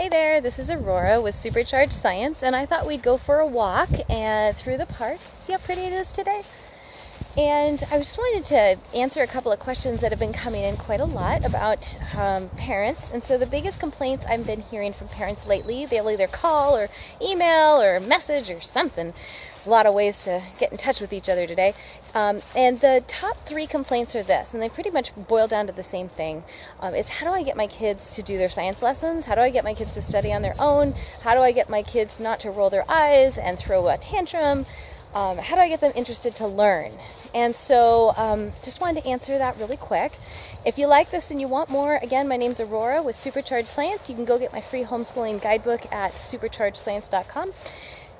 Hey 0.00 0.08
there, 0.08 0.40
this 0.40 0.58
is 0.58 0.70
Aurora 0.70 1.20
with 1.20 1.34
Supercharged 1.34 1.92
Science, 1.92 2.42
and 2.42 2.56
I 2.56 2.64
thought 2.64 2.86
we'd 2.86 3.02
go 3.02 3.18
for 3.18 3.38
a 3.38 3.46
walk 3.46 3.90
and 4.08 4.56
through 4.56 4.78
the 4.78 4.86
park. 4.86 5.18
See 5.42 5.52
how 5.52 5.58
pretty 5.58 5.82
it 5.82 5.92
is 5.92 6.10
today? 6.10 6.40
And 7.36 7.84
I 7.90 7.98
just 7.98 8.16
wanted 8.16 8.46
to 8.46 8.78
answer 8.96 9.22
a 9.22 9.26
couple 9.26 9.52
of 9.52 9.58
questions 9.58 10.00
that 10.00 10.10
have 10.10 10.18
been 10.18 10.32
coming 10.32 10.62
in 10.62 10.78
quite 10.78 11.00
a 11.00 11.04
lot 11.04 11.44
about 11.44 11.98
um, 12.16 12.48
parents. 12.56 13.10
And 13.10 13.22
so, 13.22 13.36
the 13.36 13.44
biggest 13.44 13.78
complaints 13.78 14.24
I've 14.24 14.46
been 14.46 14.62
hearing 14.62 14.94
from 14.94 15.08
parents 15.08 15.46
lately, 15.46 15.84
they'll 15.84 16.08
either 16.08 16.26
call 16.26 16.78
or 16.78 16.88
email 17.20 17.78
or 17.78 18.00
message 18.00 18.48
or 18.48 18.62
something, 18.62 19.12
there's 19.60 19.66
a 19.66 19.70
lot 19.70 19.84
of 19.84 19.92
ways 19.92 20.22
to 20.22 20.42
get 20.58 20.72
in 20.72 20.78
touch 20.78 21.02
with 21.02 21.12
each 21.12 21.28
other 21.28 21.46
today. 21.46 21.74
Um, 22.14 22.40
and 22.56 22.80
the 22.80 23.04
top 23.06 23.44
three 23.44 23.66
complaints 23.66 24.16
are 24.16 24.22
this, 24.22 24.54
and 24.54 24.62
they 24.62 24.70
pretty 24.70 24.88
much 24.88 25.12
boil 25.14 25.46
down 25.46 25.66
to 25.66 25.72
the 25.74 25.82
same 25.82 26.08
thing. 26.08 26.44
Um, 26.80 26.94
it's 26.94 27.10
how 27.10 27.26
do 27.26 27.32
I 27.32 27.42
get 27.42 27.58
my 27.58 27.66
kids 27.66 28.14
to 28.16 28.22
do 28.22 28.38
their 28.38 28.48
science 28.48 28.80
lessons? 28.80 29.26
How 29.26 29.34
do 29.34 29.42
I 29.42 29.50
get 29.50 29.62
my 29.62 29.74
kids 29.74 29.92
to 29.92 30.00
study 30.00 30.32
on 30.32 30.40
their 30.40 30.54
own? 30.58 30.94
How 31.24 31.34
do 31.34 31.42
I 31.42 31.52
get 31.52 31.68
my 31.68 31.82
kids 31.82 32.18
not 32.18 32.40
to 32.40 32.50
roll 32.50 32.70
their 32.70 32.90
eyes 32.90 33.36
and 33.36 33.58
throw 33.58 33.86
a 33.88 33.98
tantrum? 33.98 34.64
Um, 35.14 35.36
how 35.36 35.56
do 35.56 35.60
I 35.60 35.68
get 35.68 35.82
them 35.82 35.92
interested 35.94 36.34
to 36.36 36.46
learn? 36.46 36.92
And 37.34 37.54
so, 37.54 38.14
um, 38.16 38.52
just 38.64 38.80
wanted 38.80 39.02
to 39.02 39.08
answer 39.08 39.36
that 39.36 39.58
really 39.58 39.76
quick. 39.76 40.12
If 40.64 40.78
you 40.78 40.86
like 40.86 41.10
this 41.10 41.30
and 41.30 41.38
you 41.38 41.48
want 41.48 41.68
more, 41.68 41.96
again, 41.96 42.28
my 42.28 42.38
name's 42.38 42.60
Aurora 42.60 43.02
with 43.02 43.14
Supercharged 43.14 43.68
Science. 43.68 44.08
You 44.08 44.14
can 44.14 44.24
go 44.24 44.38
get 44.38 44.54
my 44.54 44.62
free 44.62 44.84
homeschooling 44.84 45.42
guidebook 45.42 45.92
at 45.92 46.14
superchargedscience.com 46.14 47.52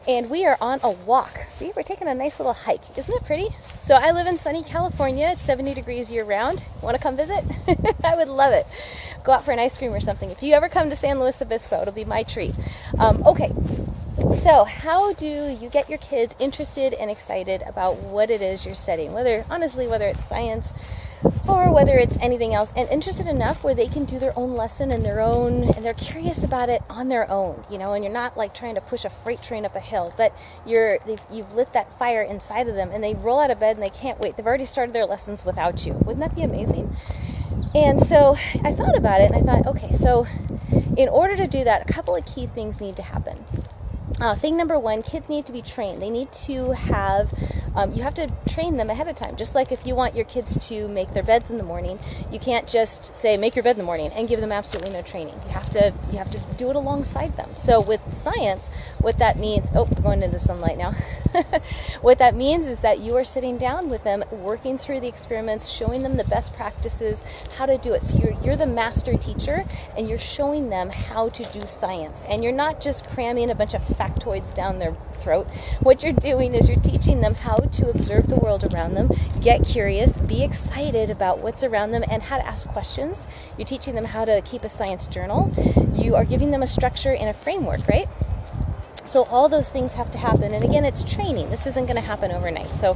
and 0.09 0.31
we 0.31 0.47
are 0.47 0.57
on 0.61 0.81
a 0.83 0.91
walk. 0.91 1.39
See, 1.49 1.73
we're 1.77 1.83
taking 1.83 2.09
a 2.09 2.15
nice 2.15 2.39
little 2.39 2.53
hike. 2.53 2.83
Isn't 2.97 3.15
it 3.15 3.25
pretty? 3.25 3.49
So 3.85 3.95
I 3.95 4.11
live 4.11 4.27
in 4.27 4.39
sunny 4.39 4.63
California. 4.63 5.29
It's 5.33 5.43
70 5.43 5.75
degrees 5.75 6.11
year 6.11 6.25
round. 6.25 6.63
Want 6.81 6.97
to 6.97 7.03
come 7.03 7.17
visit? 7.17 7.45
I 8.05 8.17
would 8.17 8.29
love 8.29 8.53
it. 8.53 8.67
Go 9.25 9.33
out 9.33 9.45
for 9.45 9.53
an 9.53 9.59
ice 9.59 9.77
cream 9.77 9.93
or 9.93 10.01
something. 10.01 10.31
If 10.31 10.43
you 10.43 10.55
ever 10.55 10.69
come 10.69 10.91
to 10.91 10.97
San 10.97 11.21
Luis 11.21 11.41
Obispo, 11.43 11.83
it'll 11.83 11.93
be 11.93 12.05
my 12.05 12.23
treat. 12.23 12.55
Um, 12.99 13.23
okay, 13.27 13.53
so 14.43 14.65
how 14.65 15.13
do 15.13 15.27
you 15.27 15.69
get 15.69 15.89
your 15.89 15.99
kids 15.99 16.35
interested 16.39 16.95
and 16.95 17.11
excited 17.11 17.63
about 17.63 17.97
what 17.99 18.31
it 18.31 18.43
is 18.43 18.65
you're 18.65 18.75
studying? 18.75 19.13
Whether, 19.13 19.45
honestly, 19.51 19.87
whether 19.87 20.07
it's 20.07 20.25
science, 20.25 20.73
or 21.47 21.73
whether 21.73 21.97
it's 21.97 22.17
anything 22.19 22.55
else 22.55 22.73
and 22.77 22.89
interested 22.89 23.27
enough 23.27 23.63
where 23.63 23.75
they 23.75 23.87
can 23.87 24.05
do 24.05 24.19
their 24.19 24.37
own 24.39 24.55
lesson 24.55 24.91
and 24.91 25.05
their 25.05 25.21
own 25.21 25.65
and 25.65 25.85
they're 25.85 25.93
curious 25.95 26.43
about 26.43 26.69
it 26.69 26.83
on 26.89 27.09
their 27.09 27.31
own 27.31 27.63
you 27.71 27.77
know 27.77 27.93
and 27.93 28.05
you're 28.05 28.13
not 28.13 28.37
like 28.37 28.55
trying 28.55 28.75
to 28.75 28.81
push 28.81 29.05
a 29.05 29.11
freight 29.11 29.43
train 29.43 29.65
up 29.65 29.77
a 29.77 29.81
hill 29.81 30.15
but 30.17 30.35
you're 30.67 30.99
you've 31.31 31.55
lit 31.55 31.73
that 31.73 31.97
fire 31.99 32.23
inside 32.23 32.69
of 32.69 32.75
them 32.75 32.91
and 32.93 33.05
they 33.05 33.15
roll 33.15 33.41
out 33.41 33.51
of 33.51 33.61
bed 33.61 33.77
and 33.77 33.83
they 33.83 33.91
can't 33.91 34.19
wait. 34.19 34.37
They've 34.37 34.47
already 34.47 34.65
started 34.65 34.95
their 34.95 35.07
lessons 35.07 35.45
without 35.45 35.85
you. 35.85 35.93
Wouldn't 35.93 36.21
that 36.21 36.35
be 36.35 36.43
amazing? 36.43 36.97
And 37.75 38.03
so 38.03 38.37
i 38.65 38.73
thought 38.73 38.97
about 38.97 39.21
it 39.21 39.31
and 39.31 39.37
i 39.37 39.41
thought 39.41 39.67
okay 39.67 39.93
so 39.93 40.27
in 40.97 41.09
order 41.09 41.37
to 41.37 41.47
do 41.47 41.65
that 41.65 41.89
a 41.89 41.93
couple 41.93 42.17
of 42.17 42.25
key 42.27 42.47
things 42.47 42.81
need 42.81 42.97
to 42.97 43.03
happen. 43.03 43.45
Uh, 44.21 44.35
thing 44.35 44.57
number 44.57 44.79
one 44.79 45.03
kids 45.03 45.29
need 45.29 45.47
to 45.47 45.53
be 45.53 45.63
trained. 45.63 46.03
They 46.03 46.11
need 46.11 46.31
to 46.45 46.73
have 46.73 47.33
um, 47.75 47.93
you 47.93 48.03
have 48.03 48.15
to 48.15 48.31
train 48.49 48.77
them 48.77 48.91
ahead 48.91 49.09
of 49.09 49.17
time. 49.17 49.37
Just 49.37 49.55
like 49.55 49.73
if 49.73 49.87
you 49.87 49.95
want 49.95 50.15
your 50.15 50.25
kids 50.25 50.69
to 50.69 50.89
make 50.89 51.13
their 51.13 51.23
beds 51.23 51.51
in 51.51 51.59
the 51.59 51.65
morning, 51.65 51.99
you 52.33 52.39
can't 52.39 52.69
just 52.69 53.15
say 53.15 53.37
make 53.37 53.55
your 53.55 53.63
bed 53.63 53.73
in 53.73 53.79
the 53.79 53.85
morning 53.85 54.11
and 54.15 54.29
give 54.29 54.41
them 54.41 54.53
absolutely 54.53 54.93
no 54.93 55.03
training. 55.03 55.35
You 55.47 55.51
have 55.53 55.71
to 55.71 55.93
you 56.11 56.19
have 56.19 56.31
to 56.33 56.41
do 56.57 56.71
it 56.71 56.77
alongside 56.77 57.37
them. 57.37 57.51
So 57.57 57.81
with 57.81 58.01
science, 58.17 58.71
what 58.99 59.19
that 59.19 59.39
means, 59.39 59.71
oh, 59.75 59.85
we're 59.85 60.03
going 60.03 60.23
into 60.23 60.39
sunlight 60.39 60.79
now. 60.79 60.93
what 62.01 62.19
that 62.19 62.35
means 62.35 62.67
is 62.67 62.81
that 62.81 63.01
you 63.01 63.17
are 63.17 63.25
sitting 63.25 63.57
down 63.57 63.89
with 63.89 64.05
them, 64.05 64.25
working 64.31 64.77
through 64.77 65.01
the 65.01 65.09
experiments, 65.09 65.69
showing 65.69 66.03
them 66.03 66.17
the 66.17 66.25
best 66.25 66.55
practices, 66.55 67.25
how 67.57 67.67
to 67.67 67.79
do 67.79 67.93
it. 67.93 68.03
So 68.03 68.19
you're, 68.19 68.43
you're 68.43 68.57
the 68.57 68.67
master 68.67 69.17
teacher 69.17 69.65
and 69.97 70.09
you're 70.09 70.19
showing 70.19 70.71
them 70.71 70.91
how 70.91 71.29
to 71.31 71.45
do 71.45 71.67
science. 71.67 72.25
And 72.29 72.43
you're 72.43 72.53
not 72.53 72.81
just 72.81 73.07
cramming 73.09 73.51
a 73.51 73.55
bunch 73.55 73.75
of 73.75 73.83
factoids 73.83 74.53
down 74.53 74.79
their 74.79 74.97
throat. 75.21 75.47
What 75.81 76.03
you're 76.03 76.13
doing 76.13 76.55
is 76.55 76.69
you're 76.69 76.81
teaching 76.81 77.21
them 77.21 77.35
how 77.35 77.57
to 77.57 77.91
observe 77.91 78.29
the 78.29 78.37
world 78.37 78.73
around 78.73 78.95
them, 78.95 79.11
get 79.41 79.65
curious, 79.65 80.19
be 80.19 80.43
excited 80.43 81.11
about 81.11 81.39
what's 81.39 81.63
around 81.63 81.93
them, 81.93 82.05
and 82.11 82.23
how 82.23 82.39
to 82.39 82.47
ask 82.47 82.67
questions. 82.69 83.29
You're 83.57 83.67
teaching 83.67 83.95
them 83.95 84.07
how 84.07 84.25
to 84.25 84.41
keep 84.43 84.65
a 84.65 84.69
science 84.69 85.07
journal. 85.07 85.53
You 85.95 86.17
are 86.17 86.25
giving 86.25 86.51
them 86.51 86.63
a 86.63 86.67
structure 86.67 87.15
and 87.15 87.29
a 87.29 87.35
framework, 87.35 87.87
right? 87.89 88.09
So 89.05 89.25
all 89.25 89.49
those 89.49 89.69
things 89.69 89.95
have 89.95 90.11
to 90.13 90.19
happen. 90.19 90.55
And 90.55 90.65
again, 90.65 90.85
it's 90.85 91.03
training. 91.03 91.51
This 91.51 91.67
isn't 91.67 91.87
going 91.87 91.97
to 91.97 92.01
happen 92.01 92.31
overnight. 92.31 92.75
So 92.77 92.95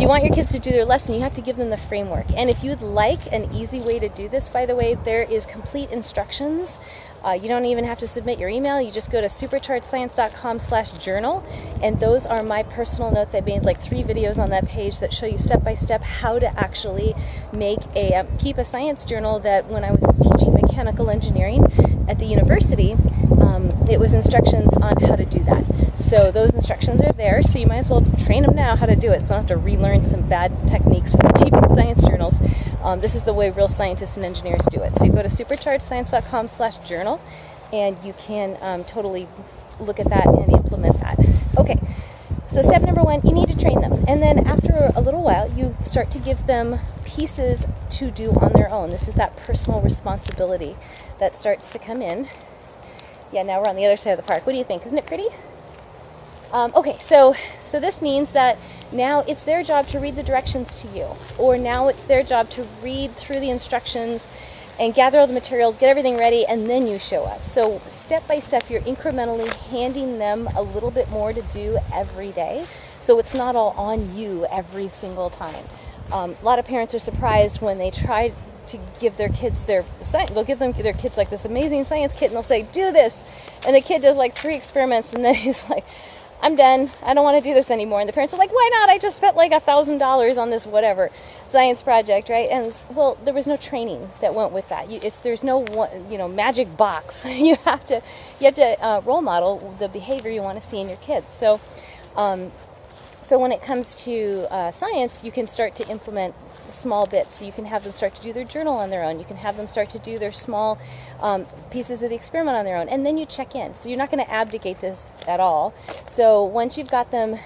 you 0.00 0.08
want 0.08 0.24
your 0.24 0.34
kids 0.34 0.50
to 0.52 0.58
do 0.58 0.70
their 0.70 0.86
lesson, 0.86 1.14
you 1.14 1.20
have 1.20 1.34
to 1.34 1.42
give 1.42 1.56
them 1.56 1.68
the 1.68 1.76
framework. 1.76 2.24
And 2.34 2.48
if 2.48 2.64
you'd 2.64 2.80
like 2.80 3.20
an 3.32 3.52
easy 3.52 3.80
way 3.80 3.98
to 3.98 4.08
do 4.08 4.28
this, 4.28 4.48
by 4.48 4.64
the 4.64 4.74
way, 4.74 4.94
there 4.94 5.22
is 5.22 5.44
complete 5.44 5.90
instructions. 5.90 6.80
Uh, 7.22 7.32
you 7.32 7.48
don't 7.48 7.66
even 7.66 7.84
have 7.84 7.98
to 7.98 8.06
submit 8.06 8.38
your 8.38 8.48
email. 8.48 8.80
You 8.80 8.90
just 8.90 9.10
go 9.10 9.20
to 9.20 9.26
superchargedscience.com 9.26 10.58
slash 10.60 10.92
journal. 10.92 11.44
And 11.82 12.00
those 12.00 12.24
are 12.24 12.42
my 12.42 12.62
personal 12.62 13.10
notes. 13.10 13.34
I 13.34 13.40
made 13.40 13.64
like 13.64 13.82
three 13.82 14.02
videos 14.02 14.38
on 14.38 14.48
that 14.50 14.66
page 14.66 15.00
that 15.00 15.12
show 15.12 15.26
you 15.26 15.36
step 15.36 15.62
by 15.62 15.74
step 15.74 16.02
how 16.02 16.38
to 16.38 16.58
actually 16.58 17.14
make 17.54 17.80
a, 17.94 18.14
um, 18.14 18.28
keep 18.38 18.56
a 18.56 18.64
science 18.64 19.04
journal 19.04 19.38
that 19.40 19.66
when 19.66 19.84
I 19.84 19.92
was 19.92 20.18
teaching 20.18 20.54
mechanical 20.54 21.10
engineering 21.10 21.66
at 22.08 22.18
the 22.18 22.26
university, 22.26 22.92
um, 23.38 23.70
it 23.90 24.00
was 24.00 24.14
instructions 24.14 24.72
on 24.78 24.96
how 25.02 25.16
to 25.16 25.26
do 25.26 25.40
that. 25.40 25.79
So 26.00 26.30
those 26.32 26.54
instructions 26.54 27.00
are 27.02 27.12
there, 27.12 27.42
so 27.42 27.58
you 27.58 27.66
might 27.66 27.78
as 27.78 27.88
well 27.88 28.04
train 28.18 28.44
them 28.44 28.56
now 28.56 28.74
how 28.74 28.86
to 28.86 28.96
do 28.96 29.12
it 29.12 29.20
so 29.20 29.24
you 29.24 29.28
don't 29.28 29.38
have 29.38 29.46
to 29.48 29.56
relearn 29.56 30.04
some 30.04 30.26
bad 30.28 30.50
techniques 30.66 31.12
from 31.12 31.32
keeping 31.34 31.68
science 31.68 32.02
journals. 32.06 32.40
Um, 32.82 33.00
this 33.00 33.14
is 33.14 33.24
the 33.24 33.34
way 33.34 33.50
real 33.50 33.68
scientists 33.68 34.16
and 34.16 34.24
engineers 34.24 34.62
do 34.70 34.82
it. 34.82 34.96
So 34.96 35.04
you 35.04 35.12
go 35.12 35.22
to 35.22 35.28
superchargedscience.com 35.28 36.48
slash 36.48 36.78
journal 36.78 37.20
and 37.72 37.96
you 38.02 38.14
can 38.14 38.56
um, 38.62 38.82
totally 38.84 39.28
look 39.78 40.00
at 40.00 40.08
that 40.08 40.26
and 40.26 40.50
implement 40.52 40.98
that. 41.00 41.18
Okay, 41.58 41.78
so 42.48 42.62
step 42.62 42.82
number 42.82 43.02
one, 43.02 43.20
you 43.22 43.32
need 43.32 43.48
to 43.48 43.58
train 43.58 43.80
them. 43.80 44.04
And 44.08 44.22
then 44.22 44.46
after 44.46 44.90
a 44.96 45.00
little 45.00 45.22
while, 45.22 45.50
you 45.52 45.76
start 45.84 46.10
to 46.12 46.18
give 46.18 46.46
them 46.46 46.80
pieces 47.04 47.66
to 47.90 48.10
do 48.10 48.32
on 48.32 48.54
their 48.54 48.72
own. 48.72 48.90
This 48.90 49.06
is 49.06 49.14
that 49.14 49.36
personal 49.36 49.80
responsibility 49.82 50.76
that 51.18 51.36
starts 51.36 51.70
to 51.72 51.78
come 51.78 52.00
in 52.00 52.28
yeah, 53.32 53.44
now 53.44 53.60
we're 53.60 53.68
on 53.68 53.76
the 53.76 53.86
other 53.86 53.96
side 53.96 54.12
of 54.12 54.16
the 54.16 54.24
park. 54.24 54.44
What 54.44 54.52
do 54.52 54.58
you 54.58 54.64
think? 54.64 54.84
Isn't 54.86 54.98
it 54.98 55.06
pretty? 55.06 55.28
Um, 56.52 56.72
okay, 56.74 56.96
so 56.98 57.34
so 57.60 57.78
this 57.78 58.02
means 58.02 58.32
that 58.32 58.58
now 58.90 59.20
it's 59.20 59.44
their 59.44 59.62
job 59.62 59.86
to 59.88 60.00
read 60.00 60.16
the 60.16 60.22
directions 60.22 60.74
to 60.82 60.88
you, 60.88 61.06
or 61.38 61.56
now 61.56 61.86
it's 61.88 62.02
their 62.04 62.24
job 62.24 62.50
to 62.50 62.66
read 62.82 63.14
through 63.14 63.38
the 63.38 63.50
instructions 63.50 64.26
and 64.80 64.94
gather 64.94 65.20
all 65.20 65.26
the 65.26 65.32
materials, 65.32 65.76
get 65.76 65.90
everything 65.90 66.16
ready, 66.16 66.44
and 66.46 66.68
then 66.68 66.86
you 66.88 66.98
show 66.98 67.24
up. 67.24 67.44
So 67.44 67.80
step 67.86 68.26
by 68.26 68.40
step, 68.40 68.68
you're 68.68 68.80
incrementally 68.80 69.52
handing 69.70 70.18
them 70.18 70.48
a 70.56 70.62
little 70.62 70.90
bit 70.90 71.08
more 71.10 71.32
to 71.32 71.42
do 71.42 71.78
every 71.94 72.32
day. 72.32 72.66
So 72.98 73.18
it's 73.18 73.34
not 73.34 73.54
all 73.54 73.70
on 73.76 74.16
you 74.16 74.46
every 74.50 74.88
single 74.88 75.30
time. 75.30 75.64
Um, 76.10 76.34
a 76.40 76.44
lot 76.44 76.58
of 76.58 76.64
parents 76.64 76.94
are 76.94 76.98
surprised 76.98 77.60
when 77.60 77.78
they 77.78 77.90
try 77.90 78.32
to 78.68 78.78
give 79.00 79.16
their 79.16 79.28
kids 79.28 79.64
their 79.64 79.84
science. 80.00 80.30
They'll 80.32 80.44
give 80.44 80.58
them 80.58 80.72
their 80.72 80.92
kids 80.92 81.16
like 81.16 81.30
this 81.30 81.44
amazing 81.44 81.84
science 81.84 82.12
kit, 82.12 82.30
and 82.30 82.36
they'll 82.36 82.42
say, 82.42 82.62
"Do 82.62 82.90
this," 82.90 83.22
and 83.66 83.76
the 83.76 83.80
kid 83.80 84.02
does 84.02 84.16
like 84.16 84.34
three 84.34 84.54
experiments, 84.54 85.12
and 85.12 85.24
then 85.24 85.34
he's 85.46 85.68
like, 85.68 85.84
"I'm 86.42 86.56
done. 86.56 86.90
I 87.02 87.14
don't 87.14 87.24
want 87.24 87.42
to 87.42 87.48
do 87.48 87.54
this 87.54 87.70
anymore." 87.70 88.00
And 88.00 88.08
the 88.08 88.12
parents 88.12 88.34
are 88.34 88.38
like, 88.38 88.52
"Why 88.52 88.70
not? 88.72 88.88
I 88.88 88.98
just 88.98 89.16
spent 89.16 89.36
like 89.36 89.52
a 89.52 89.60
thousand 89.60 89.98
dollars 89.98 90.38
on 90.38 90.50
this 90.50 90.66
whatever 90.66 91.10
science 91.48 91.82
project, 91.82 92.28
right?" 92.28 92.48
And 92.50 92.74
well, 92.94 93.16
there 93.24 93.34
was 93.34 93.46
no 93.46 93.56
training 93.56 94.10
that 94.20 94.34
went 94.34 94.52
with 94.52 94.68
that. 94.70 94.90
You, 94.90 95.00
it's 95.02 95.18
there's 95.18 95.42
no 95.42 95.58
one, 95.58 96.10
you 96.10 96.18
know 96.18 96.28
magic 96.28 96.76
box. 96.76 97.24
you 97.28 97.56
have 97.64 97.84
to 97.86 98.02
you 98.40 98.46
have 98.46 98.54
to 98.54 98.84
uh, 98.84 99.00
role 99.04 99.22
model 99.22 99.76
the 99.78 99.88
behavior 99.88 100.30
you 100.30 100.42
want 100.42 100.60
to 100.60 100.66
see 100.66 100.80
in 100.80 100.88
your 100.88 100.98
kids. 100.98 101.32
So. 101.32 101.60
Um, 102.16 102.50
so 103.22 103.38
when 103.38 103.52
it 103.52 103.62
comes 103.62 103.94
to 104.04 104.46
uh, 104.50 104.70
science, 104.70 105.22
you 105.22 105.30
can 105.30 105.46
start 105.46 105.74
to 105.76 105.88
implement 105.88 106.34
small 106.70 107.06
bits. 107.06 107.36
So 107.36 107.44
you 107.44 107.52
can 107.52 107.66
have 107.66 107.84
them 107.84 107.92
start 107.92 108.14
to 108.16 108.22
do 108.22 108.32
their 108.32 108.44
journal 108.44 108.74
on 108.74 108.90
their 108.90 109.04
own. 109.04 109.18
You 109.18 109.24
can 109.24 109.36
have 109.36 109.56
them 109.56 109.66
start 109.66 109.90
to 109.90 109.98
do 109.98 110.18
their 110.18 110.32
small 110.32 110.78
um, 111.20 111.44
pieces 111.70 112.02
of 112.02 112.10
the 112.10 112.16
experiment 112.16 112.56
on 112.56 112.64
their 112.64 112.76
own. 112.76 112.88
And 112.88 113.04
then 113.04 113.16
you 113.16 113.26
check 113.26 113.54
in. 113.54 113.74
So 113.74 113.88
you're 113.88 113.98
not 113.98 114.10
going 114.10 114.24
to 114.24 114.30
abdicate 114.30 114.80
this 114.80 115.12
at 115.26 115.40
all. 115.40 115.74
So 116.06 116.42
once 116.42 116.78
you've 116.78 116.90
got 116.90 117.10
them 117.10 117.38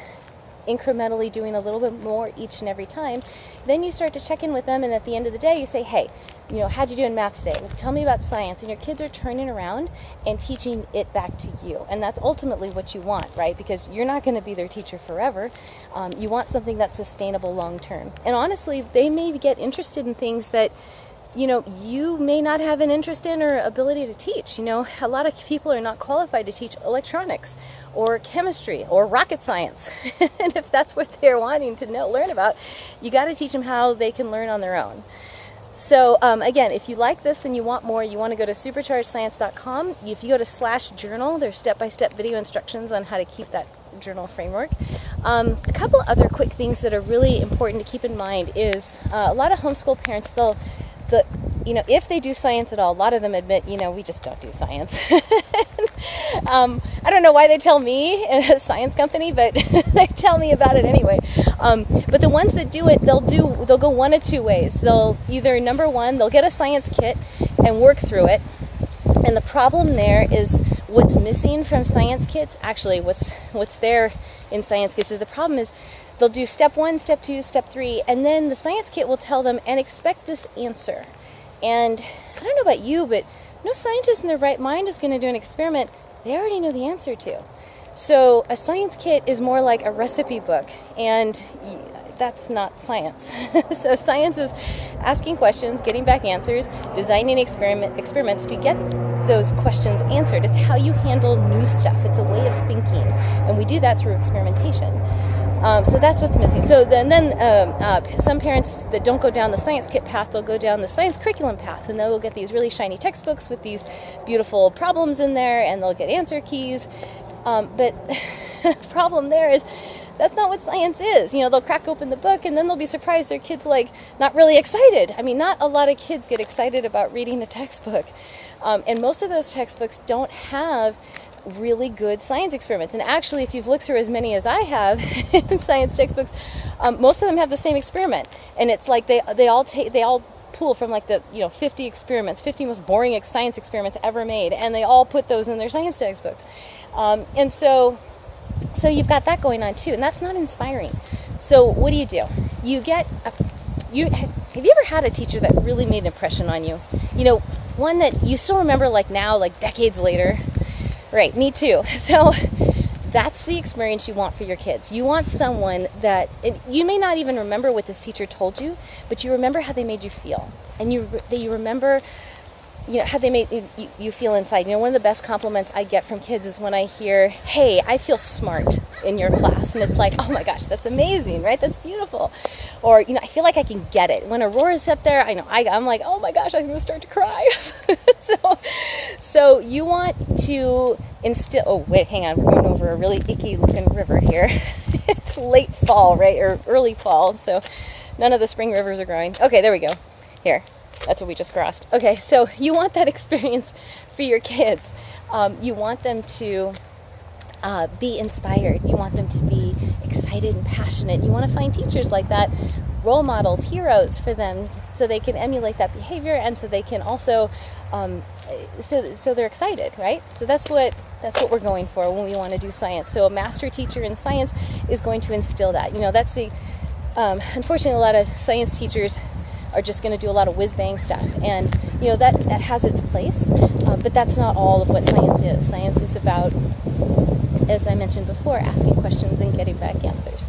incrementally 0.66 1.30
doing 1.30 1.54
a 1.54 1.60
little 1.60 1.80
bit 1.80 1.92
more 2.02 2.32
each 2.36 2.60
and 2.60 2.68
every 2.68 2.86
time, 2.86 3.22
then 3.66 3.82
you 3.82 3.92
start 3.92 4.12
to 4.14 4.20
check 4.20 4.42
in 4.42 4.52
with 4.52 4.66
them. 4.66 4.84
And 4.84 4.92
at 4.92 5.04
the 5.04 5.16
end 5.16 5.26
of 5.26 5.32
the 5.32 5.38
day, 5.38 5.58
you 5.58 5.66
say, 5.66 5.82
hey, 5.82 6.08
you 6.50 6.56
know, 6.56 6.68
how'd 6.68 6.90
you 6.90 6.96
do 6.96 7.04
in 7.04 7.14
math 7.14 7.38
today? 7.38 7.60
Tell 7.76 7.92
me 7.92 8.02
about 8.02 8.22
science. 8.22 8.60
And 8.60 8.70
your 8.70 8.78
kids 8.78 9.00
are 9.00 9.08
turning 9.08 9.48
around 9.48 9.90
and 10.26 10.38
teaching 10.38 10.86
it 10.92 11.12
back 11.12 11.38
to 11.38 11.48
you. 11.64 11.86
And 11.88 12.02
that's 12.02 12.18
ultimately 12.18 12.70
what 12.70 12.94
you 12.94 13.00
want, 13.00 13.34
right? 13.36 13.56
Because 13.56 13.88
you're 13.88 14.04
not 14.04 14.24
going 14.24 14.36
to 14.36 14.42
be 14.42 14.54
their 14.54 14.68
teacher 14.68 14.98
forever. 14.98 15.50
Um, 15.94 16.12
you 16.18 16.28
want 16.28 16.48
something 16.48 16.78
that's 16.78 16.96
sustainable 16.96 17.54
long 17.54 17.78
term. 17.78 18.12
And 18.24 18.34
honestly, 18.34 18.84
they 18.92 19.08
may 19.08 19.36
get 19.38 19.58
interested 19.58 20.06
in 20.06 20.14
things 20.14 20.50
that 20.50 20.70
you 21.36 21.46
know, 21.46 21.64
you 21.82 22.16
may 22.18 22.40
not 22.40 22.60
have 22.60 22.80
an 22.80 22.90
interest 22.90 23.26
in 23.26 23.42
or 23.42 23.58
ability 23.58 24.06
to 24.06 24.14
teach. 24.14 24.58
You 24.58 24.64
know, 24.64 24.86
a 25.00 25.08
lot 25.08 25.26
of 25.26 25.46
people 25.46 25.72
are 25.72 25.80
not 25.80 25.98
qualified 25.98 26.46
to 26.46 26.52
teach 26.52 26.76
electronics 26.84 27.56
or 27.94 28.18
chemistry 28.18 28.84
or 28.88 29.06
rocket 29.06 29.42
science. 29.42 29.90
and 30.20 30.56
if 30.56 30.70
that's 30.70 30.94
what 30.94 31.20
they're 31.20 31.38
wanting 31.38 31.76
to 31.76 31.86
know, 31.86 32.08
learn 32.08 32.30
about, 32.30 32.56
you 33.02 33.10
got 33.10 33.24
to 33.26 33.34
teach 33.34 33.52
them 33.52 33.62
how 33.62 33.94
they 33.94 34.12
can 34.12 34.30
learn 34.30 34.48
on 34.48 34.60
their 34.60 34.76
own. 34.76 35.02
So 35.72 36.18
um, 36.22 36.40
again, 36.40 36.70
if 36.70 36.88
you 36.88 36.94
like 36.94 37.24
this 37.24 37.44
and 37.44 37.56
you 37.56 37.64
want 37.64 37.84
more, 37.84 38.04
you 38.04 38.16
want 38.16 38.32
to 38.32 38.36
go 38.36 38.46
to 38.46 38.52
superchargedscience.com. 38.52 39.96
If 40.06 40.22
you 40.22 40.28
go 40.28 40.38
to 40.38 40.44
slash 40.44 40.90
journal, 40.90 41.38
there's 41.38 41.58
step-by-step 41.58 42.14
video 42.14 42.38
instructions 42.38 42.92
on 42.92 43.04
how 43.04 43.18
to 43.18 43.24
keep 43.24 43.48
that 43.50 43.66
journal 43.98 44.28
framework. 44.28 44.70
Um, 45.24 45.56
a 45.66 45.72
couple 45.72 46.00
other 46.06 46.28
quick 46.28 46.52
things 46.52 46.80
that 46.82 46.94
are 46.94 47.00
really 47.00 47.40
important 47.40 47.84
to 47.84 47.90
keep 47.90 48.04
in 48.04 48.16
mind 48.16 48.52
is 48.54 49.00
uh, 49.10 49.26
a 49.30 49.34
lot 49.34 49.50
of 49.50 49.60
homeschool 49.60 50.00
parents, 50.00 50.30
they'll, 50.30 50.56
the, 51.08 51.24
you 51.66 51.74
know, 51.74 51.82
if 51.88 52.08
they 52.08 52.20
do 52.20 52.34
science 52.34 52.72
at 52.72 52.78
all, 52.78 52.92
a 52.92 52.94
lot 52.94 53.12
of 53.12 53.22
them 53.22 53.34
admit, 53.34 53.66
you 53.66 53.76
know, 53.76 53.90
we 53.90 54.02
just 54.02 54.22
don't 54.22 54.40
do 54.40 54.52
science. 54.52 54.98
um, 56.46 56.80
I 57.04 57.10
don't 57.10 57.22
know 57.22 57.32
why 57.32 57.48
they 57.48 57.58
tell 57.58 57.78
me 57.78 58.26
in 58.28 58.42
a 58.52 58.58
science 58.58 58.94
company, 58.94 59.32
but 59.32 59.54
they 59.94 60.06
tell 60.06 60.38
me 60.38 60.52
about 60.52 60.76
it 60.76 60.84
anyway. 60.84 61.18
Um, 61.58 61.84
but 62.08 62.20
the 62.20 62.28
ones 62.28 62.52
that 62.54 62.70
do 62.70 62.88
it, 62.88 63.00
they'll 63.00 63.20
do, 63.20 63.64
they'll 63.66 63.78
go 63.78 63.90
one 63.90 64.12
of 64.12 64.22
two 64.22 64.42
ways. 64.42 64.74
They'll 64.74 65.16
either 65.28 65.58
number 65.60 65.88
one, 65.88 66.18
they'll 66.18 66.30
get 66.30 66.44
a 66.44 66.50
science 66.50 66.88
kit 66.88 67.16
and 67.64 67.80
work 67.80 67.98
through 67.98 68.28
it. 68.28 68.40
And 69.26 69.36
the 69.36 69.42
problem 69.42 69.94
there 69.94 70.26
is 70.30 70.60
what's 70.86 71.16
missing 71.16 71.64
from 71.64 71.84
science 71.84 72.26
kits. 72.26 72.58
Actually, 72.62 73.00
what's 73.00 73.32
what's 73.52 73.76
there 73.76 74.12
in 74.50 74.62
science 74.62 74.94
kits 74.94 75.10
is 75.10 75.18
the 75.18 75.26
problem 75.26 75.58
is 75.58 75.72
they'll 76.18 76.28
do 76.28 76.46
step 76.46 76.76
one, 76.76 76.98
step 76.98 77.22
two, 77.22 77.42
step 77.42 77.70
three, 77.70 78.02
and 78.06 78.24
then 78.24 78.48
the 78.48 78.54
science 78.54 78.90
kit 78.90 79.08
will 79.08 79.16
tell 79.16 79.42
them 79.42 79.60
and 79.66 79.78
expect 79.80 80.26
this 80.26 80.46
answer. 80.56 81.06
And 81.62 82.04
I 82.36 82.40
don't 82.40 82.56
know 82.56 82.62
about 82.62 82.80
you, 82.80 83.06
but 83.06 83.24
no 83.64 83.72
scientist 83.72 84.22
in 84.22 84.28
their 84.28 84.38
right 84.38 84.60
mind 84.60 84.88
is 84.88 84.98
going 84.98 85.12
to 85.12 85.18
do 85.18 85.26
an 85.26 85.34
experiment 85.34 85.90
they 86.24 86.32
already 86.32 86.58
know 86.58 86.72
the 86.72 86.86
answer 86.86 87.14
to. 87.14 87.42
So 87.94 88.44
a 88.48 88.56
science 88.56 88.96
kit 88.96 89.22
is 89.26 89.40
more 89.40 89.60
like 89.60 89.84
a 89.84 89.90
recipe 89.90 90.40
book, 90.40 90.68
and 90.98 91.42
that's 92.18 92.50
not 92.50 92.80
science. 92.80 93.32
so 93.70 93.94
science 93.94 94.38
is 94.38 94.52
asking 94.98 95.36
questions, 95.36 95.80
getting 95.80 96.04
back 96.04 96.24
answers, 96.24 96.68
designing 96.94 97.38
experiment 97.38 97.98
experiments 97.98 98.46
to 98.46 98.56
get 98.56 98.76
those 99.28 99.52
questions 99.52 100.02
answered. 100.02 100.44
It's 100.44 100.56
how 100.56 100.76
you 100.76 100.92
handle 100.92 101.36
new 101.48 101.66
stuff. 101.66 102.04
It's 102.04 102.18
a 102.18 102.24
way 102.24 102.46
of 102.48 102.56
thinking, 102.66 103.06
and 103.46 103.56
we 103.56 103.64
do 103.64 103.78
that 103.80 104.00
through 104.00 104.16
experimentation. 104.16 104.92
Um, 105.64 105.82
so 105.86 105.98
that's 105.98 106.20
what's 106.20 106.36
missing. 106.36 106.62
So 106.62 106.84
then, 106.84 107.08
then 107.08 107.32
um, 107.40 107.74
uh, 107.80 108.02
some 108.18 108.38
parents 108.38 108.82
that 108.92 109.02
don't 109.02 109.22
go 109.22 109.30
down 109.30 109.50
the 109.50 109.56
science 109.56 109.88
kit 109.88 110.04
path, 110.04 110.30
they'll 110.30 110.42
go 110.42 110.58
down 110.58 110.82
the 110.82 110.88
science 110.88 111.16
curriculum 111.16 111.56
path, 111.56 111.88
and 111.88 111.98
they'll 111.98 112.18
get 112.18 112.34
these 112.34 112.52
really 112.52 112.68
shiny 112.68 112.98
textbooks 112.98 113.48
with 113.48 113.62
these 113.62 113.86
beautiful 114.26 114.70
problems 114.70 115.20
in 115.20 115.32
there, 115.32 115.62
and 115.62 115.82
they'll 115.82 115.94
get 115.94 116.10
answer 116.10 116.42
keys. 116.42 116.86
Um, 117.46 117.70
but 117.78 117.94
the 118.62 118.76
problem 118.90 119.30
there 119.30 119.50
is 119.50 119.64
that's 120.18 120.36
not 120.36 120.50
what 120.50 120.62
science 120.62 121.00
is. 121.00 121.32
You 121.34 121.40
know, 121.40 121.48
they'll 121.48 121.62
crack 121.62 121.88
open 121.88 122.10
the 122.10 122.16
book 122.16 122.44
and 122.44 122.56
then 122.56 122.68
they'll 122.68 122.76
be 122.76 122.86
surprised 122.86 123.30
their 123.30 123.38
kids 123.38 123.66
like 123.66 123.88
not 124.20 124.34
really 124.34 124.56
excited. 124.56 125.14
I 125.18 125.22
mean, 125.22 125.38
not 125.38 125.56
a 125.60 125.66
lot 125.66 125.88
of 125.88 125.96
kids 125.96 126.28
get 126.28 126.40
excited 126.40 126.84
about 126.84 127.12
reading 127.12 127.42
a 127.42 127.46
textbook. 127.46 128.06
Um, 128.62 128.84
and 128.86 129.00
most 129.00 129.22
of 129.22 129.28
those 129.28 129.52
textbooks 129.52 129.98
don't 130.06 130.30
have 130.30 130.96
really 131.44 131.88
good 131.88 132.22
science 132.22 132.54
experiments. 132.54 132.94
And 132.94 133.02
actually, 133.02 133.42
if 133.42 133.54
you've 133.54 133.66
looked 133.66 133.84
through 133.84 133.98
as 133.98 134.10
many 134.10 134.34
as 134.34 134.46
I 134.46 134.60
have 134.60 135.00
in 135.34 135.58
science 135.58 135.96
textbooks, 135.96 136.32
um, 136.80 137.00
most 137.00 137.22
of 137.22 137.28
them 137.28 137.36
have 137.36 137.50
the 137.50 137.56
same 137.56 137.76
experiment. 137.76 138.28
And 138.58 138.70
it's 138.70 138.88
like 138.88 139.06
they 139.06 139.20
they 139.34 139.48
all 139.48 139.64
take 139.64 139.92
they 139.92 140.02
all 140.02 140.20
pull 140.52 140.72
from 140.74 140.90
like 140.90 141.06
the 141.08 141.22
you 141.32 141.40
know 141.40 141.48
50 141.48 141.86
experiments, 141.86 142.40
50 142.40 142.66
most 142.66 142.86
boring 142.86 143.20
science 143.22 143.58
experiments 143.58 143.98
ever 144.02 144.24
made, 144.24 144.52
and 144.52 144.74
they 144.74 144.82
all 144.82 145.04
put 145.04 145.28
those 145.28 145.48
in 145.48 145.58
their 145.58 145.68
science 145.68 145.98
textbooks. 145.98 146.44
Um, 146.94 147.24
and 147.36 147.52
so 147.52 147.98
so 148.74 148.88
you've 148.88 149.08
got 149.08 149.24
that 149.26 149.40
going 149.40 149.62
on 149.62 149.74
too, 149.74 149.92
and 149.92 150.02
that's 150.02 150.22
not 150.22 150.36
inspiring. 150.36 150.96
So 151.38 151.64
what 151.64 151.90
do 151.90 151.96
you 151.96 152.06
do? 152.06 152.24
You 152.62 152.80
get 152.80 153.06
a, 153.24 153.32
you 153.92 154.08
have 154.08 154.64
you 154.64 154.70
ever 154.70 154.86
had 154.86 155.04
a 155.04 155.10
teacher 155.10 155.40
that 155.40 155.52
really 155.62 155.84
made 155.84 155.98
an 155.98 156.06
impression 156.06 156.48
on 156.48 156.64
you? 156.64 156.80
You 157.16 157.24
know, 157.24 157.38
one 157.76 157.98
that 157.98 158.22
you 158.22 158.36
still 158.36 158.58
remember 158.58 158.88
like 158.88 159.10
now, 159.10 159.36
like 159.36 159.58
decades 159.60 159.98
later 159.98 160.38
Right, 161.14 161.34
me 161.36 161.50
too. 161.52 161.82
So 161.94 162.32
that's 163.12 163.44
the 163.44 163.56
experience 163.56 164.08
you 164.08 164.14
want 164.14 164.34
for 164.34 164.42
your 164.42 164.56
kids. 164.56 164.90
You 164.90 165.04
want 165.04 165.28
someone 165.28 165.86
that 166.00 166.28
you 166.68 166.84
may 166.84 166.98
not 166.98 167.16
even 167.16 167.36
remember 167.36 167.70
what 167.70 167.86
this 167.86 168.00
teacher 168.00 168.26
told 168.26 168.60
you, 168.60 168.76
but 169.08 169.22
you 169.22 169.30
remember 169.30 169.60
how 169.60 169.72
they 169.72 169.84
made 169.84 170.02
you 170.02 170.10
feel, 170.10 170.50
and 170.80 170.92
you 170.92 171.08
that 171.30 171.38
you 171.38 171.52
remember 171.52 172.02
you 172.86 172.98
know 172.98 173.04
how 173.04 173.18
they 173.18 173.30
made 173.30 173.48
you, 173.98 174.12
feel 174.12 174.34
inside. 174.34 174.66
You 174.66 174.72
know 174.72 174.78
one 174.78 174.88
of 174.88 174.94
the 174.94 175.00
best 175.00 175.24
compliments 175.24 175.72
i 175.74 175.84
get 175.84 176.04
from 176.04 176.20
kids 176.20 176.44
is 176.44 176.60
when 176.60 176.74
i 176.74 176.84
hear 176.84 177.28
hey 177.28 177.80
i 177.86 177.96
feel 177.98 178.18
smart 178.18 178.78
in 179.04 179.18
your 179.18 179.30
class. 179.30 179.74
And 179.74 179.82
it's 179.82 179.98
like 179.98 180.14
oh 180.18 180.30
my 180.30 180.42
gosh 180.42 180.66
that's 180.66 180.86
amazing 180.86 181.42
right? 181.42 181.60
That's 181.60 181.76
beautiful. 181.78 182.30
Or 182.82 183.00
you 183.00 183.14
know 183.14 183.20
i 183.22 183.26
feel 183.26 183.42
like 183.42 183.56
i 183.56 183.62
can 183.62 183.86
get 183.90 184.10
it. 184.10 184.26
When 184.26 184.42
aurora's 184.42 184.86
up 184.88 185.02
there 185.02 185.24
i 185.24 185.34
know 185.34 185.46
I, 185.48 185.66
i'm 185.70 185.86
like 185.86 186.02
oh 186.04 186.20
my 186.20 186.32
gosh 186.32 186.54
i'm 186.54 186.62
going 186.62 186.74
to 186.74 186.80
start 186.80 187.02
to 187.02 187.08
cry. 187.08 187.48
So 188.18 188.58
so 189.18 189.58
you 189.58 189.84
want 189.84 190.16
to 190.46 190.96
instill 191.22 191.62
oh 191.66 191.84
wait 191.88 192.08
hang 192.08 192.24
on 192.24 192.36
we're 192.38 192.52
going 192.52 192.66
over 192.66 192.90
a 192.90 192.96
really 192.96 193.18
icky 193.28 193.56
looking 193.56 193.84
river 193.94 194.18
here. 194.18 194.48
It's 195.06 195.36
late 195.36 195.74
fall 195.74 196.16
right? 196.16 196.38
Or 196.38 196.58
early 196.66 196.94
fall 196.94 197.34
so 197.34 197.62
none 198.18 198.32
of 198.32 198.40
the 198.40 198.46
spring 198.46 198.72
rivers 198.72 198.98
are 198.98 199.04
growing. 199.04 199.36
Okay 199.40 199.60
there 199.60 199.72
we 199.72 199.78
go. 199.78 199.94
Here 200.42 200.62
that's 201.06 201.20
what 201.20 201.28
we 201.28 201.34
just 201.34 201.52
crossed. 201.52 201.86
Okay, 201.92 202.16
so 202.16 202.48
you 202.58 202.74
want 202.74 202.94
that 202.94 203.08
experience 203.14 203.74
for 204.14 204.22
your 204.22 204.40
kids. 204.40 204.94
Um, 205.30 205.56
you 205.60 205.74
want 205.74 206.02
them 206.02 206.22
to 206.22 206.74
uh, 207.62 207.86
be 207.98 208.18
inspired. 208.18 208.82
You 208.84 208.96
want 208.96 209.14
them 209.14 209.28
to 209.28 209.38
be 209.42 209.74
excited 210.04 210.54
and 210.54 210.64
passionate. 210.64 211.22
You 211.22 211.30
want 211.30 211.48
to 211.48 211.52
find 211.52 211.72
teachers 211.72 212.10
like 212.10 212.28
that, 212.28 212.50
role 213.02 213.22
models, 213.22 213.64
heroes 213.64 214.20
for 214.20 214.34
them, 214.34 214.68
so 214.92 215.06
they 215.06 215.18
can 215.18 215.36
emulate 215.36 215.78
that 215.78 215.92
behavior, 215.94 216.34
and 216.34 216.56
so 216.56 216.68
they 216.68 216.82
can 216.82 217.00
also, 217.02 217.50
um, 217.92 218.22
so 218.80 219.14
so 219.14 219.34
they're 219.34 219.46
excited, 219.46 219.92
right? 219.98 220.22
So 220.32 220.44
that's 220.44 220.68
what 220.68 220.94
that's 221.22 221.40
what 221.40 221.50
we're 221.50 221.58
going 221.58 221.86
for 221.86 222.12
when 222.12 222.30
we 222.30 222.36
want 222.36 222.52
to 222.52 222.58
do 222.58 222.70
science. 222.70 223.10
So 223.10 223.24
a 223.24 223.30
master 223.30 223.70
teacher 223.70 224.02
in 224.02 224.14
science 224.14 224.52
is 224.90 225.00
going 225.00 225.22
to 225.22 225.32
instill 225.32 225.72
that. 225.72 225.94
You 225.94 226.00
know, 226.00 226.12
that's 226.12 226.34
the 226.34 226.50
um, 227.16 227.40
unfortunately 227.54 227.92
a 227.92 227.98
lot 227.98 228.14
of 228.14 228.28
science 228.36 228.78
teachers 228.78 229.18
are 229.74 229.82
just 229.82 230.02
going 230.02 230.16
to 230.16 230.18
do 230.18 230.30
a 230.30 230.32
lot 230.32 230.48
of 230.48 230.56
whiz 230.56 230.74
bang 230.74 230.96
stuff. 230.98 231.28
And, 231.42 231.72
you 232.00 232.08
know, 232.08 232.16
that, 232.16 232.38
that 232.44 232.62
has 232.62 232.84
its 232.84 233.00
place, 233.00 233.50
uh, 233.52 233.98
but 234.02 234.14
that's 234.14 234.36
not 234.36 234.56
all 234.56 234.82
of 234.82 234.88
what 234.88 235.04
science 235.04 235.42
is. 235.42 235.68
Science 235.68 236.00
is 236.00 236.16
about, 236.16 236.52
as 237.68 237.86
I 237.86 237.94
mentioned 237.94 238.26
before, 238.26 238.58
asking 238.58 238.94
questions 238.94 239.40
and 239.40 239.54
getting 239.56 239.76
back 239.76 240.02
answers. 240.04 240.48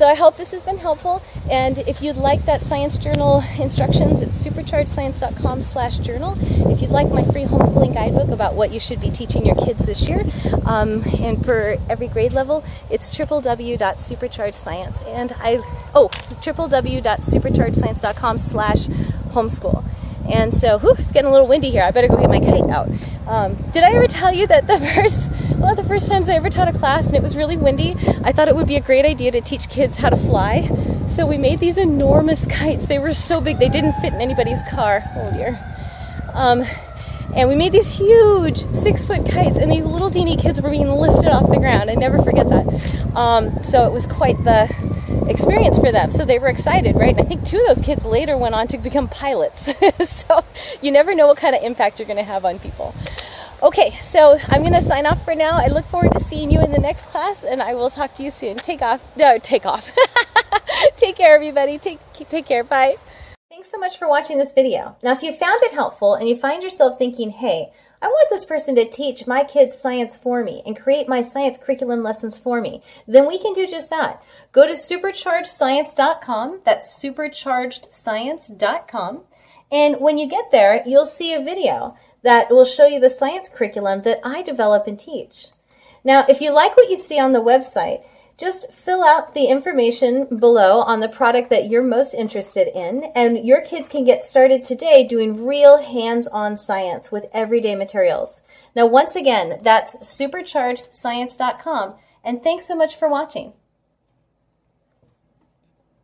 So 0.00 0.08
I 0.08 0.14
hope 0.14 0.38
this 0.38 0.52
has 0.52 0.62
been 0.62 0.78
helpful. 0.78 1.20
And 1.50 1.80
if 1.80 2.00
you'd 2.00 2.16
like 2.16 2.46
that 2.46 2.62
science 2.62 2.96
journal 2.96 3.44
instructions, 3.58 4.22
it's 4.22 4.42
superchargedscience.com 4.42 5.60
slash 5.60 5.98
journal. 5.98 6.38
If 6.70 6.80
you'd 6.80 6.88
like 6.88 7.10
my 7.10 7.22
free 7.22 7.44
homeschooling 7.44 7.92
guidebook 7.92 8.30
about 8.30 8.54
what 8.54 8.70
you 8.70 8.80
should 8.80 8.98
be 8.98 9.10
teaching 9.10 9.44
your 9.44 9.56
kids 9.56 9.84
this 9.84 10.08
year, 10.08 10.22
um, 10.64 11.02
and 11.20 11.44
for 11.44 11.76
every 11.90 12.08
grade 12.08 12.32
level, 12.32 12.64
it's 12.88 13.14
www.superchargescience. 13.14 15.06
And 15.06 15.34
I, 15.36 15.56
oh, 15.94 16.08
www.superchargescience.com 16.08 18.38
slash 18.38 18.86
homeschool. 18.86 19.84
And 20.32 20.54
so, 20.54 20.78
whew, 20.78 20.94
it's 20.98 21.12
getting 21.12 21.28
a 21.28 21.30
little 21.30 21.46
windy 21.46 21.70
here. 21.70 21.82
I 21.82 21.90
better 21.90 22.08
go 22.08 22.16
get 22.16 22.30
my 22.30 22.40
kite 22.40 22.70
out. 22.70 22.88
Um, 23.26 23.54
did 23.70 23.84
I 23.84 23.92
ever 23.92 24.06
tell 24.06 24.32
you 24.32 24.46
that 24.46 24.66
the 24.66 24.78
first 24.94 25.28
one 25.60 25.70
of 25.70 25.76
the 25.76 25.84
first 25.84 26.08
times 26.08 26.28
I 26.28 26.34
ever 26.34 26.48
taught 26.48 26.68
a 26.68 26.72
class 26.72 27.06
and 27.06 27.14
it 27.14 27.22
was 27.22 27.36
really 27.36 27.56
windy, 27.56 27.94
I 28.24 28.32
thought 28.32 28.48
it 28.48 28.56
would 28.56 28.66
be 28.66 28.76
a 28.76 28.80
great 28.80 29.04
idea 29.04 29.30
to 29.32 29.42
teach 29.42 29.68
kids 29.68 29.98
how 29.98 30.08
to 30.08 30.16
fly. 30.16 30.68
So 31.06 31.26
we 31.26 31.36
made 31.36 31.60
these 31.60 31.76
enormous 31.76 32.46
kites. 32.46 32.86
They 32.86 32.98
were 32.98 33.12
so 33.12 33.42
big 33.42 33.58
they 33.58 33.68
didn't 33.68 33.92
fit 33.94 34.14
in 34.14 34.20
anybody's 34.22 34.62
car. 34.70 35.02
Oh 35.16 35.30
dear. 35.32 35.58
Um, 36.32 36.64
and 37.36 37.48
we 37.48 37.54
made 37.54 37.72
these 37.72 37.90
huge 37.90 38.66
six 38.72 39.04
foot 39.04 39.24
kites, 39.26 39.56
and 39.56 39.70
these 39.70 39.84
little 39.84 40.10
teeny 40.10 40.36
kids 40.36 40.60
were 40.60 40.70
being 40.70 40.88
lifted 40.88 41.28
off 41.28 41.48
the 41.50 41.58
ground. 41.58 41.90
I 41.90 41.94
never 41.94 42.22
forget 42.22 42.48
that. 42.48 43.14
Um, 43.14 43.62
so 43.62 43.86
it 43.86 43.92
was 43.92 44.06
quite 44.06 44.42
the 44.42 44.68
experience 45.28 45.78
for 45.78 45.92
them. 45.92 46.10
So 46.10 46.24
they 46.24 46.38
were 46.38 46.48
excited, 46.48 46.96
right? 46.96 47.10
And 47.10 47.20
I 47.20 47.24
think 47.24 47.44
two 47.44 47.58
of 47.58 47.66
those 47.66 47.84
kids 47.84 48.04
later 48.04 48.36
went 48.36 48.54
on 48.54 48.66
to 48.68 48.78
become 48.78 49.08
pilots. 49.08 49.70
so 50.08 50.44
you 50.82 50.90
never 50.90 51.14
know 51.14 51.28
what 51.28 51.36
kind 51.36 51.54
of 51.54 51.62
impact 51.62 51.98
you're 51.98 52.06
going 52.06 52.16
to 52.16 52.24
have 52.24 52.44
on 52.44 52.58
people. 52.58 52.94
Okay, 53.62 53.90
so 54.00 54.38
I'm 54.48 54.62
going 54.62 54.72
to 54.72 54.80
sign 54.80 55.04
off 55.04 55.22
for 55.22 55.34
now. 55.34 55.58
I 55.58 55.66
look 55.66 55.84
forward 55.84 56.12
to 56.12 56.20
seeing 56.20 56.50
you 56.50 56.64
in 56.64 56.72
the 56.72 56.78
next 56.78 57.04
class, 57.06 57.44
and 57.44 57.60
I 57.60 57.74
will 57.74 57.90
talk 57.90 58.14
to 58.14 58.22
you 58.22 58.30
soon. 58.30 58.56
Take 58.56 58.80
off. 58.80 59.14
No, 59.18 59.36
take 59.36 59.66
off. 59.66 59.94
take 60.96 61.16
care, 61.16 61.34
everybody. 61.34 61.76
Take, 61.76 61.98
take 62.14 62.46
care. 62.46 62.64
Bye. 62.64 62.96
Thanks 63.50 63.70
so 63.70 63.76
much 63.76 63.98
for 63.98 64.08
watching 64.08 64.38
this 64.38 64.52
video. 64.52 64.96
Now, 65.02 65.12
if 65.12 65.22
you 65.22 65.34
found 65.34 65.62
it 65.62 65.72
helpful 65.72 66.14
and 66.14 66.26
you 66.26 66.36
find 66.36 66.62
yourself 66.62 66.96
thinking, 66.96 67.28
hey, 67.28 67.70
I 68.00 68.06
want 68.06 68.30
this 68.30 68.46
person 68.46 68.76
to 68.76 68.88
teach 68.88 69.26
my 69.26 69.44
kids 69.44 69.76
science 69.76 70.16
for 70.16 70.42
me 70.42 70.62
and 70.64 70.80
create 70.80 71.06
my 71.06 71.20
science 71.20 71.58
curriculum 71.58 72.02
lessons 72.02 72.38
for 72.38 72.62
me, 72.62 72.82
then 73.06 73.28
we 73.28 73.38
can 73.38 73.52
do 73.52 73.66
just 73.66 73.90
that. 73.90 74.24
Go 74.52 74.66
to 74.66 74.72
superchargedscience.com. 74.72 76.62
That's 76.64 77.04
superchargedscience.com. 77.04 79.20
And 79.72 80.00
when 80.00 80.18
you 80.18 80.28
get 80.28 80.50
there, 80.50 80.82
you'll 80.86 81.04
see 81.04 81.34
a 81.34 81.44
video 81.44 81.96
that 82.22 82.50
will 82.50 82.64
show 82.64 82.86
you 82.86 83.00
the 83.00 83.08
science 83.08 83.48
curriculum 83.48 84.02
that 84.02 84.20
I 84.24 84.42
develop 84.42 84.86
and 84.86 84.98
teach. 84.98 85.46
Now, 86.04 86.24
if 86.28 86.40
you 86.40 86.52
like 86.52 86.76
what 86.76 86.90
you 86.90 86.96
see 86.96 87.18
on 87.18 87.32
the 87.32 87.40
website, 87.40 88.04
Just 88.40 88.72
fill 88.72 89.04
out 89.04 89.34
the 89.34 89.44
information 89.48 90.24
below 90.38 90.80
on 90.80 91.00
the 91.00 91.10
product 91.10 91.50
that 91.50 91.68
you're 91.68 91.82
most 91.82 92.14
interested 92.14 92.68
in, 92.74 93.04
and 93.14 93.44
your 93.44 93.60
kids 93.60 93.86
can 93.86 94.02
get 94.02 94.22
started 94.22 94.62
today 94.62 95.06
doing 95.06 95.46
real 95.46 95.76
hands 95.76 96.26
on 96.26 96.56
science 96.56 97.12
with 97.12 97.28
everyday 97.34 97.76
materials. 97.76 98.40
Now, 98.74 98.86
once 98.86 99.14
again, 99.14 99.58
that's 99.62 99.98
superchargedscience.com, 99.98 101.96
and 102.24 102.42
thanks 102.42 102.64
so 102.64 102.74
much 102.74 102.96
for 102.96 103.10
watching. 103.10 103.52